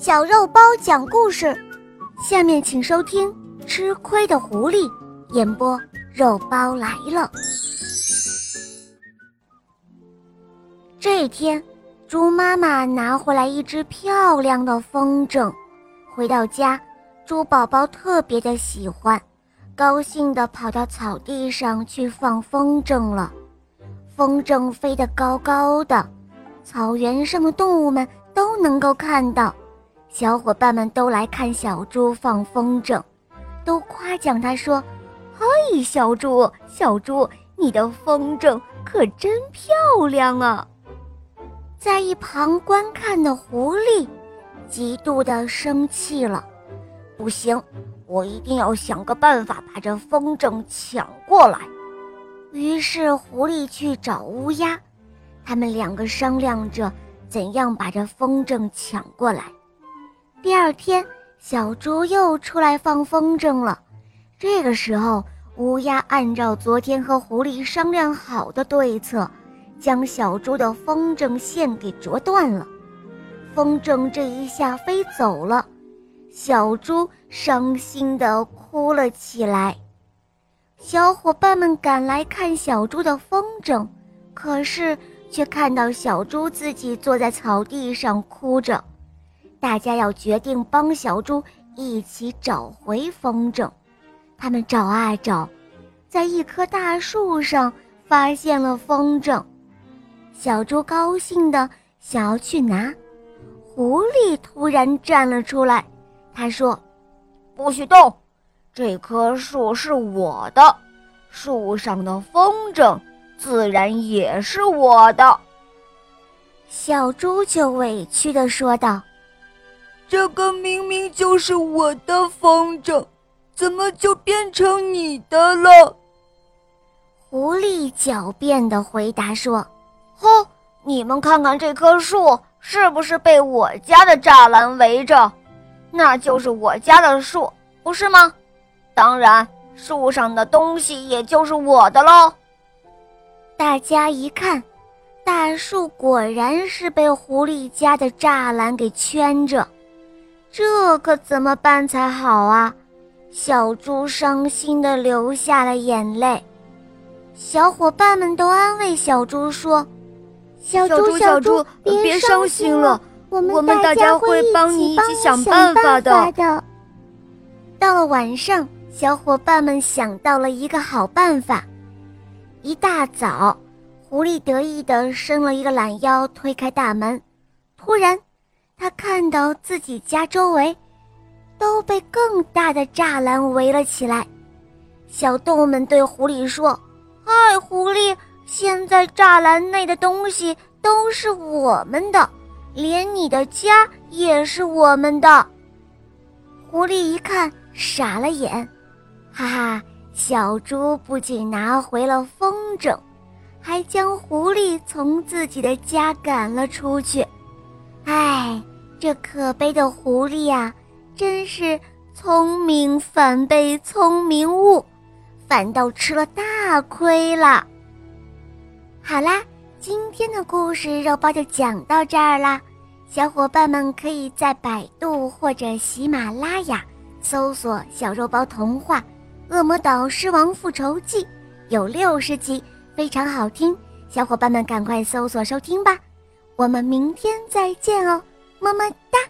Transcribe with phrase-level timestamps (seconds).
[0.00, 1.54] 小肉包讲故事，
[2.26, 3.28] 下面请收听
[3.66, 4.88] 《吃亏的狐狸》
[5.34, 5.78] 演播。
[6.14, 7.30] 肉包来了。
[10.98, 11.62] 这天，
[12.08, 15.52] 猪妈妈拿回来一只漂亮的风筝，
[16.14, 16.80] 回到家，
[17.26, 19.20] 猪宝宝特别的喜欢，
[19.76, 23.30] 高兴的跑到草地上去放风筝了。
[24.16, 26.08] 风筝飞得高高的，
[26.64, 29.54] 草原上的动物们都能够看到。
[30.10, 33.00] 小伙伴们都来看小猪放风筝，
[33.64, 34.82] 都夸奖他说
[35.38, 37.26] ：“嘿，小猪，小猪，
[37.56, 39.72] 你的风筝可真漂
[40.08, 40.66] 亮啊！”
[41.78, 44.06] 在一旁观看的狐狸
[44.68, 46.44] 极度的生气了，
[47.16, 47.62] 不行，
[48.06, 51.60] 我一定要想个办法把这风筝抢过来。
[52.52, 54.78] 于是狐狸去找乌鸦，
[55.44, 56.92] 他们两个商量着
[57.28, 59.44] 怎样把这风筝抢过来。
[60.42, 61.04] 第二天，
[61.38, 63.78] 小猪又出来放风筝了。
[64.38, 65.22] 这个时候，
[65.56, 69.30] 乌鸦按照昨天和狐狸商量好的对策，
[69.78, 72.66] 将小猪的风筝线给折断了。
[73.54, 75.66] 风筝这一下飞走了，
[76.32, 79.76] 小猪伤心地哭了起来。
[80.78, 83.86] 小伙伴们赶来看小猪的风筝，
[84.32, 84.96] 可是
[85.30, 88.82] 却看到小猪自己坐在草地上哭着。
[89.60, 91.42] 大家要决定帮小猪
[91.76, 93.70] 一起找回风筝。
[94.38, 95.46] 他们找啊找，
[96.08, 97.70] 在一棵大树上
[98.06, 99.44] 发现了风筝。
[100.32, 102.90] 小猪高兴的想要去拿，
[103.74, 105.84] 狐狸突然站了出来，
[106.32, 106.80] 他说
[107.54, 108.12] ：“不许动，
[108.72, 110.74] 这棵树是我的，
[111.28, 112.98] 树上的风筝
[113.36, 115.38] 自然也是我的。”
[116.70, 119.02] 小猪就委屈的说道。
[120.10, 123.06] 这个明明就是我的风筝，
[123.54, 125.96] 怎么就变成你的了？
[127.16, 129.64] 狐狸狡辩的回答说
[130.18, 130.44] ：“哼，
[130.82, 135.30] 你们看看这棵树是不是被我家的栅栏围着？
[135.92, 137.48] 那就是我家的树，
[137.84, 138.34] 不是吗？
[138.96, 139.46] 当然，
[139.76, 142.32] 树上的东西也就是我的喽。”
[143.56, 144.60] 大家一看，
[145.24, 149.64] 大树果然是被狐狸家的栅栏给圈着。
[150.50, 152.74] 这可怎么办才好啊？
[153.30, 156.42] 小猪伤心地流下了眼泪。
[157.32, 159.86] 小伙伴们都安慰小猪说
[160.60, 166.34] ：“小猪，小猪，别伤心了，我们大家会帮你一起想办法的。”
[167.78, 171.64] 到了晚上，小伙伴们想到了一个好办法。
[172.62, 173.56] 一大早，
[174.08, 177.22] 狐狸得意地伸了一个懒腰，推开大门，
[177.76, 178.18] 突然。
[178.80, 180.74] 他看到自己家周围
[181.58, 184.26] 都被更大的栅栏围了起来，
[185.06, 186.70] 小动物们对狐狸说
[187.22, 192.26] ：“嗨，狐狸，现在栅栏内的东西都是我们的，
[192.72, 195.46] 连你的家也是我们的。”
[196.70, 198.66] 狐狸一看，傻了眼，
[199.30, 199.82] 哈哈！
[200.14, 202.98] 小猪不仅拿回了风筝，
[203.60, 207.22] 还将狐狸从自己的家赶了出去。
[208.06, 208.58] 唉。
[209.00, 210.72] 这可悲的狐狸呀，
[211.16, 211.80] 真是
[212.12, 214.84] 聪明反被聪明误，
[215.48, 217.66] 反倒吃了大亏了。
[219.02, 219.42] 好啦，
[219.78, 222.60] 今天的故事肉包就讲到这儿啦，
[223.08, 226.84] 小伙伴们可以在百度或者喜马拉雅
[227.22, 229.00] 搜索《小肉包童话·
[229.48, 231.24] 恶魔岛狮王复仇记》，
[231.70, 232.62] 有六十集，
[232.94, 233.74] 非常好听，
[234.10, 235.98] 小伙伴们赶快搜索收听吧。
[236.56, 238.22] 我们明天再见哦。
[238.60, 239.29] 么么哒。